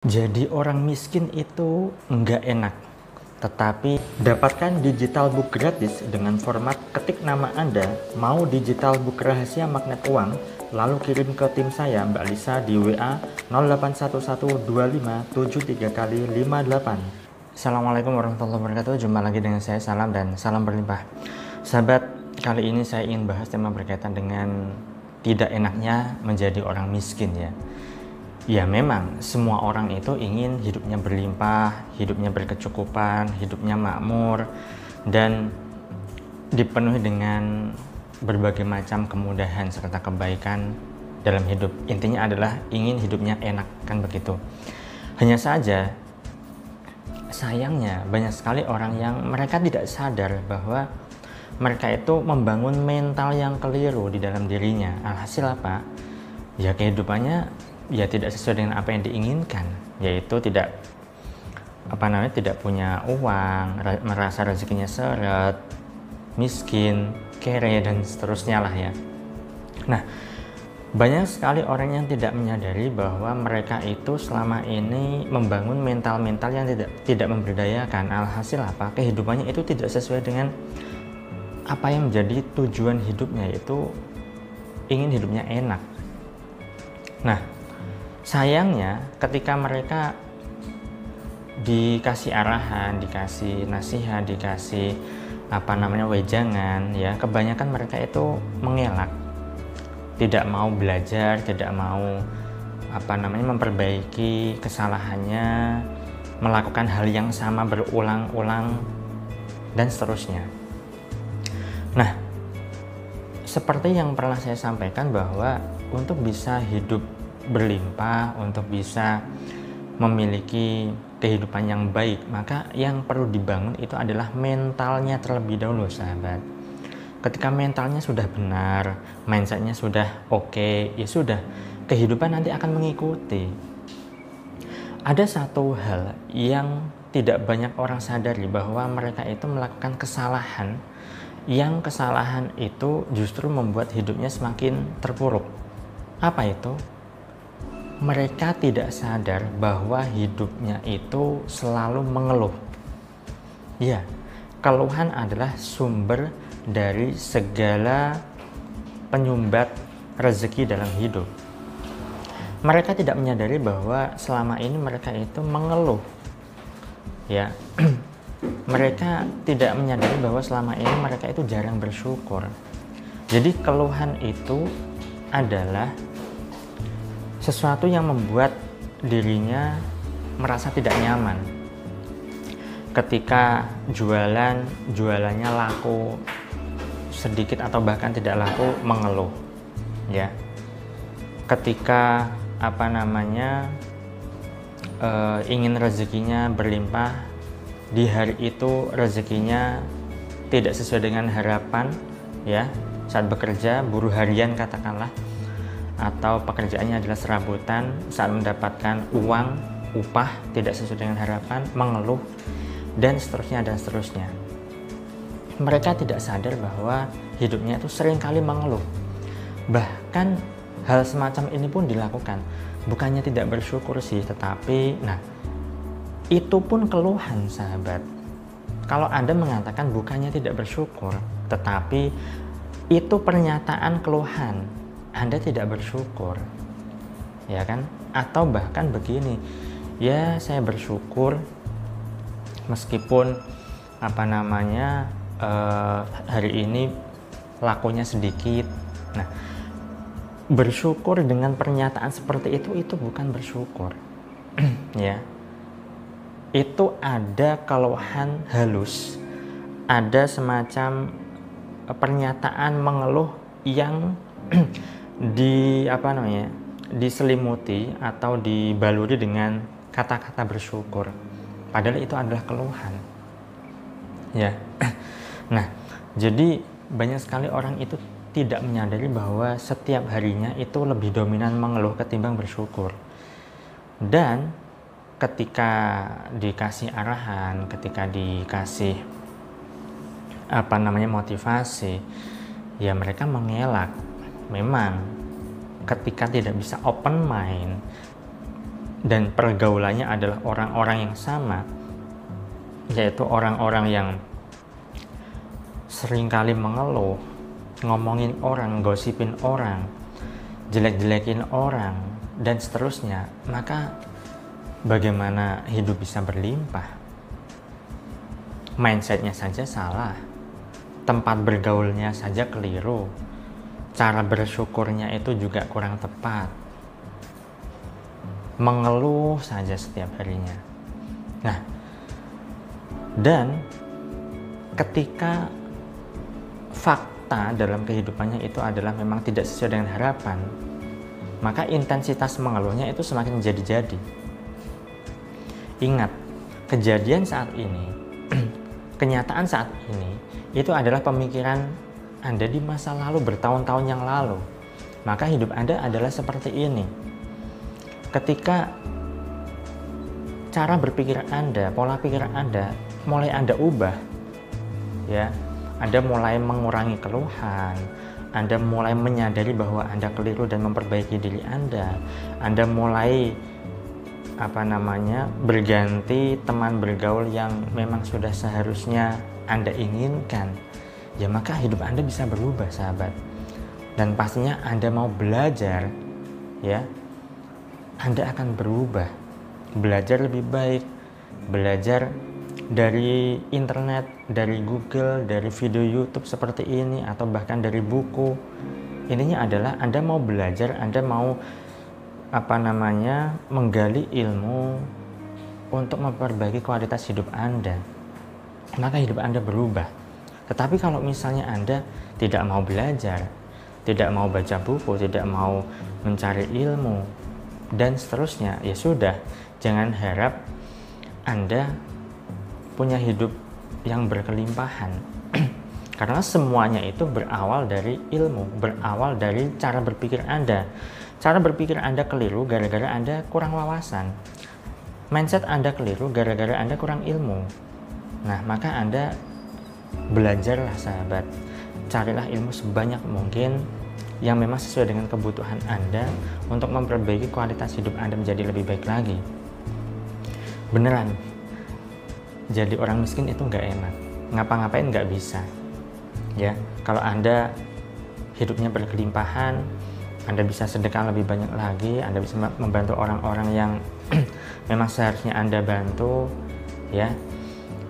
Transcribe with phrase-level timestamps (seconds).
[0.00, 2.72] Jadi orang miskin itu nggak enak.
[3.44, 7.84] Tetapi dapatkan digital book gratis dengan format ketik nama Anda,
[8.16, 10.40] mau digital book rahasia magnet uang,
[10.72, 13.20] lalu kirim ke tim saya Mbak Lisa di WA
[13.52, 17.52] 08112573 kali 58.
[17.52, 19.04] Assalamualaikum warahmatullahi wabarakatuh.
[19.04, 21.04] Jumpa lagi dengan saya Salam dan salam berlimpah.
[21.60, 22.08] Sahabat,
[22.40, 24.72] kali ini saya ingin bahas tema berkaitan dengan
[25.20, 27.52] tidak enaknya menjadi orang miskin ya.
[28.48, 34.48] Ya memang semua orang itu ingin hidupnya berlimpah, hidupnya berkecukupan, hidupnya makmur
[35.04, 35.52] dan
[36.50, 37.72] dipenuhi dengan
[38.20, 40.72] berbagai macam kemudahan serta kebaikan
[41.20, 41.72] dalam hidup.
[41.88, 44.36] Intinya adalah ingin hidupnya enak kan begitu.
[45.20, 45.92] Hanya saja
[47.30, 50.88] sayangnya banyak sekali orang yang mereka tidak sadar bahwa
[51.60, 54.96] mereka itu membangun mental yang keliru di dalam dirinya.
[55.04, 55.84] Alhasil apa?
[56.56, 57.46] Ya kehidupannya
[57.90, 59.66] ya tidak sesuai dengan apa yang diinginkan
[59.98, 60.72] yaitu tidak
[61.90, 65.58] apa namanya tidak punya uang merasa rezekinya seret
[66.38, 67.10] miskin
[67.42, 68.92] kere dan seterusnya lah ya.
[69.90, 70.02] Nah
[70.90, 76.90] banyak sekali orang yang tidak menyadari bahwa mereka itu selama ini membangun mental-mental yang tidak
[77.06, 78.10] tidak memberdayakan.
[78.10, 78.94] Alhasil apa?
[78.94, 80.50] Kehidupannya itu tidak sesuai dengan
[81.66, 83.90] apa yang menjadi tujuan hidupnya yaitu
[84.90, 85.78] ingin hidupnya enak.
[87.22, 87.38] Nah
[88.30, 90.14] sayangnya ketika mereka
[91.66, 94.94] dikasih arahan, dikasih nasihat, dikasih
[95.50, 99.10] apa namanya wejangan ya, kebanyakan mereka itu mengelak.
[100.14, 102.22] Tidak mau belajar, tidak mau
[102.94, 105.82] apa namanya memperbaiki kesalahannya,
[106.38, 108.78] melakukan hal yang sama berulang-ulang
[109.74, 110.46] dan seterusnya.
[111.98, 112.14] Nah,
[113.42, 115.58] seperti yang pernah saya sampaikan bahwa
[115.90, 117.02] untuk bisa hidup
[117.50, 119.20] berlimpah, untuk bisa
[120.00, 120.88] memiliki
[121.20, 126.40] kehidupan yang baik, maka yang perlu dibangun itu adalah mentalnya terlebih dahulu, sahabat.
[127.20, 128.96] Ketika mentalnya sudah benar,
[129.28, 131.36] mindsetnya sudah oke, okay, ya sudah,
[131.84, 133.44] kehidupan nanti akan mengikuti.
[135.04, 140.80] Ada satu hal yang tidak banyak orang sadari bahwa mereka itu melakukan kesalahan
[141.50, 145.44] yang kesalahan itu justru membuat hidupnya semakin terpuruk.
[146.20, 146.76] Apa itu?
[148.00, 152.56] Mereka tidak sadar bahwa hidupnya itu selalu mengeluh.
[153.76, 154.00] Ya,
[154.64, 156.32] keluhan adalah sumber
[156.64, 158.16] dari segala
[159.12, 159.68] penyumbat
[160.16, 161.28] rezeki dalam hidup.
[162.64, 166.00] Mereka tidak menyadari bahwa selama ini mereka itu mengeluh.
[167.28, 167.52] Ya.
[168.72, 172.48] mereka tidak menyadari bahwa selama ini mereka itu jarang bersyukur.
[173.28, 174.64] Jadi keluhan itu
[175.30, 175.92] adalah
[177.40, 178.52] sesuatu yang membuat
[179.00, 179.80] dirinya
[180.36, 181.40] merasa tidak nyaman.
[182.92, 184.60] Ketika jualan,
[184.92, 186.20] jualannya laku
[187.08, 189.32] sedikit atau bahkan tidak laku mengeluh.
[190.12, 190.28] Ya.
[191.48, 192.28] Ketika
[192.60, 193.72] apa namanya
[195.00, 195.10] e,
[195.48, 197.24] ingin rezekinya berlimpah
[197.90, 199.80] di hari itu rezekinya
[200.52, 201.90] tidak sesuai dengan harapan
[202.44, 202.68] ya
[203.10, 205.10] saat bekerja buruh harian katakanlah
[206.00, 209.46] atau pekerjaannya adalah serabutan saat mendapatkan uang
[209.92, 212.18] upah tidak sesuai dengan harapan mengeluh
[212.96, 214.26] dan seterusnya dan seterusnya.
[215.60, 217.04] Mereka tidak sadar bahwa
[217.36, 218.80] hidupnya itu sering kali mengeluh.
[219.68, 220.28] Bahkan
[220.88, 222.40] hal semacam ini pun dilakukan.
[222.88, 225.20] Bukannya tidak bersyukur sih tetapi nah
[226.32, 228.00] itu pun keluhan sahabat.
[228.88, 231.12] Kalau anda mengatakan bukannya tidak bersyukur
[231.52, 232.08] tetapi
[232.90, 234.79] itu pernyataan keluhan
[235.10, 236.38] anda tidak bersyukur,
[237.50, 237.86] ya kan?
[238.14, 239.38] Atau bahkan begini,
[239.98, 241.38] ya saya bersyukur
[242.70, 243.34] meskipun
[244.00, 245.10] apa namanya
[245.42, 246.88] uh, hari ini
[247.58, 248.64] lakunya sedikit.
[249.18, 249.26] Nah,
[250.50, 253.92] bersyukur dengan pernyataan seperti itu itu bukan bersyukur,
[254.96, 255.18] ya.
[256.50, 259.14] Itu ada keluhan halus,
[259.86, 261.14] ada semacam
[261.90, 263.30] pernyataan mengeluh
[263.62, 264.18] yang
[265.20, 266.48] di apa namanya
[266.88, 269.60] diselimuti atau dibaluri dengan
[269.92, 271.12] kata-kata bersyukur.
[271.70, 272.94] Padahal itu adalah keluhan.
[274.32, 274.56] Ya.
[275.50, 275.66] Nah
[276.14, 276.62] jadi
[276.94, 277.98] banyak sekali orang itu
[278.30, 282.94] tidak menyadari bahwa setiap harinya itu lebih dominan mengeluh ketimbang bersyukur.
[283.98, 284.54] Dan
[285.20, 285.72] ketika
[286.32, 288.96] dikasih arahan ketika dikasih
[290.48, 292.00] apa namanya motivasi
[292.80, 293.92] ya mereka mengelak
[294.50, 295.00] memang
[295.86, 297.80] ketika tidak bisa open mind
[299.00, 301.64] dan pergaulannya adalah orang-orang yang sama
[302.92, 304.08] yaitu orang-orang yang
[305.86, 307.16] sering kali mengeluh
[307.80, 309.88] ngomongin orang, gosipin orang
[310.70, 311.96] jelek-jelekin orang
[312.38, 313.98] dan seterusnya maka
[314.86, 316.98] bagaimana hidup bisa berlimpah?
[318.80, 320.14] Mindsetnya saja salah
[321.04, 323.10] tempat bergaulnya saja keliru
[323.94, 326.48] cara bersyukurnya itu juga kurang tepat.
[328.60, 330.56] Mengeluh saja setiap harinya.
[331.44, 331.58] Nah
[333.16, 333.60] dan
[334.78, 335.50] ketika
[336.72, 340.38] fakta dalam kehidupannya itu adalah memang tidak sesuai dengan harapan
[341.40, 343.98] maka intensitas mengeluhnya itu semakin jadi-jadi.
[345.80, 346.12] Ingat
[346.68, 347.88] kejadian saat ini
[349.00, 350.20] kenyataan saat ini
[350.52, 351.64] itu adalah pemikiran
[352.20, 354.36] anda di masa lalu bertahun-tahun yang lalu,
[355.08, 356.84] maka hidup Anda adalah seperti ini.
[358.12, 358.68] Ketika
[360.52, 362.76] cara berpikir Anda, pola pikir Anda
[363.08, 363.96] mulai Anda ubah,
[365.08, 365.32] ya,
[365.80, 367.80] Anda mulai mengurangi keluhan,
[368.36, 371.96] Anda mulai menyadari bahwa Anda keliru dan memperbaiki diri Anda,
[372.44, 373.32] Anda mulai
[374.36, 379.16] apa namanya berganti teman bergaul yang memang sudah seharusnya
[379.48, 380.52] Anda inginkan
[381.20, 383.12] ya maka hidup Anda bisa berubah sahabat.
[384.00, 385.92] Dan pastinya Anda mau belajar
[386.64, 386.80] ya
[388.00, 389.08] Anda akan berubah.
[389.76, 390.82] Belajar lebih baik,
[391.52, 392.08] belajar
[392.72, 398.32] dari internet, dari Google, dari video YouTube seperti ini atau bahkan dari buku.
[399.12, 401.36] Ininya adalah Anda mau belajar, Anda mau
[402.30, 404.78] apa namanya menggali ilmu
[405.70, 407.76] untuk memperbaiki kualitas hidup Anda.
[408.78, 409.99] Maka hidup Anda berubah.
[410.50, 411.86] Tetapi kalau misalnya Anda
[412.18, 413.30] tidak mau belajar,
[413.86, 415.62] tidak mau baca buku, tidak mau
[416.02, 417.06] mencari ilmu,
[417.70, 419.14] dan seterusnya, ya sudah,
[419.62, 420.42] jangan harap
[421.22, 421.70] Anda
[422.74, 423.30] punya hidup
[423.86, 424.90] yang berkelimpahan.
[426.00, 430.66] Karena semuanya itu berawal dari ilmu, berawal dari cara berpikir Anda.
[431.22, 434.10] Cara berpikir Anda keliru gara-gara Anda kurang wawasan.
[435.14, 437.44] Mindset Anda keliru gara-gara Anda kurang ilmu.
[438.24, 439.12] Nah, maka Anda
[440.10, 441.24] belajarlah sahabat.
[441.90, 443.62] Carilah ilmu sebanyak mungkin
[444.20, 446.06] yang memang sesuai dengan kebutuhan Anda
[446.52, 449.18] untuk memperbaiki kualitas hidup Anda menjadi lebih baik lagi.
[450.70, 451.16] Beneran
[452.50, 453.94] jadi orang miskin itu nggak enak.
[454.30, 455.42] Ngapa-ngapain nggak bisa
[456.38, 456.54] ya?
[456.86, 457.50] Kalau Anda
[458.38, 459.62] hidupnya berkelimpahan
[460.28, 463.72] anda bisa sedekah lebih banyak lagi, Anda bisa membantu orang-orang yang
[464.70, 466.28] memang seharusnya Anda bantu,
[466.92, 467.08] ya.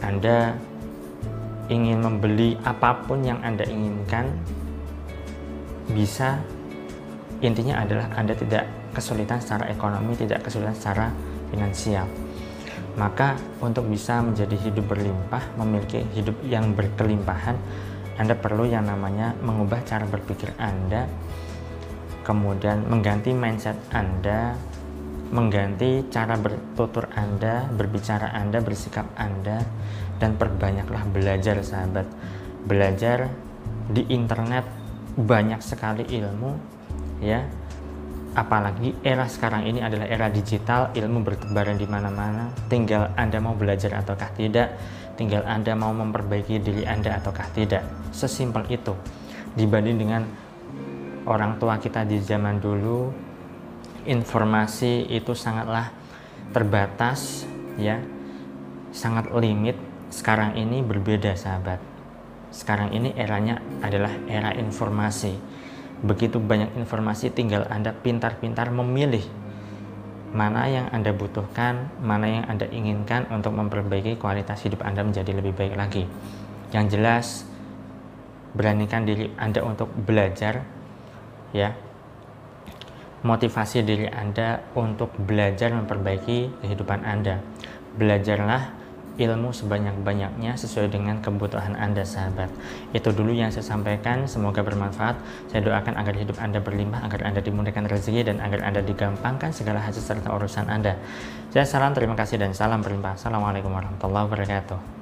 [0.00, 0.54] Anda
[1.70, 4.26] ingin membeli apa pun yang Anda inginkan,
[5.94, 6.42] bisa
[7.40, 11.06] intinya adalah Anda tidak kesulitan secara ekonomi, tidak kesulitan secara
[11.48, 12.10] finansial.
[12.98, 17.54] Maka untuk bisa menjadi hidup berlimpah, memiliki hidup yang berkelimpahan,
[18.18, 21.06] Anda perlu yang namanya mengubah cara berpikir Anda,
[22.26, 24.58] kemudian mengganti mindset Anda,
[25.30, 29.62] mengganti cara bertutur Anda, berbicara Anda, bersikap Anda,
[30.18, 32.06] dan perbanyaklah belajar sahabat.
[32.66, 33.30] Belajar
[33.90, 34.66] di internet
[35.14, 36.52] banyak sekali ilmu
[37.22, 37.46] ya.
[38.30, 42.54] Apalagi era sekarang ini adalah era digital ilmu bertebaran di mana-mana.
[42.70, 44.78] Tinggal anda mau belajar ataukah tidak?
[45.18, 47.82] Tinggal anda mau memperbaiki diri anda ataukah tidak?
[48.14, 48.94] Sesimpel itu.
[49.58, 50.22] Dibanding dengan
[51.26, 53.29] orang tua kita di zaman dulu
[54.10, 55.94] informasi itu sangatlah
[56.50, 57.46] terbatas
[57.78, 58.02] ya.
[58.90, 59.78] Sangat limit.
[60.10, 61.78] Sekarang ini berbeda sahabat.
[62.50, 65.38] Sekarang ini eranya adalah era informasi.
[66.02, 69.22] Begitu banyak informasi tinggal anda pintar-pintar memilih
[70.30, 75.54] mana yang anda butuhkan mana yang anda inginkan untuk memperbaiki kualitas hidup anda menjadi lebih
[75.54, 76.10] baik lagi.
[76.74, 77.26] Yang jelas
[78.54, 80.66] beranikan diri anda untuk belajar
[81.54, 81.89] ya
[83.20, 87.44] motivasi diri anda untuk belajar memperbaiki kehidupan anda
[87.96, 88.80] belajarlah
[89.20, 92.48] ilmu sebanyak-banyaknya sesuai dengan kebutuhan Anda sahabat.
[92.96, 95.20] Itu dulu yang saya sampaikan, semoga bermanfaat.
[95.52, 99.84] Saya doakan agar hidup Anda berlimpah, agar Anda dimudahkan rezeki dan agar Anda digampangkan segala
[99.84, 100.96] hajat serta urusan Anda.
[101.52, 103.18] Saya salam terima kasih dan salam berlimpah.
[103.18, 104.99] Assalamualaikum warahmatullahi wabarakatuh.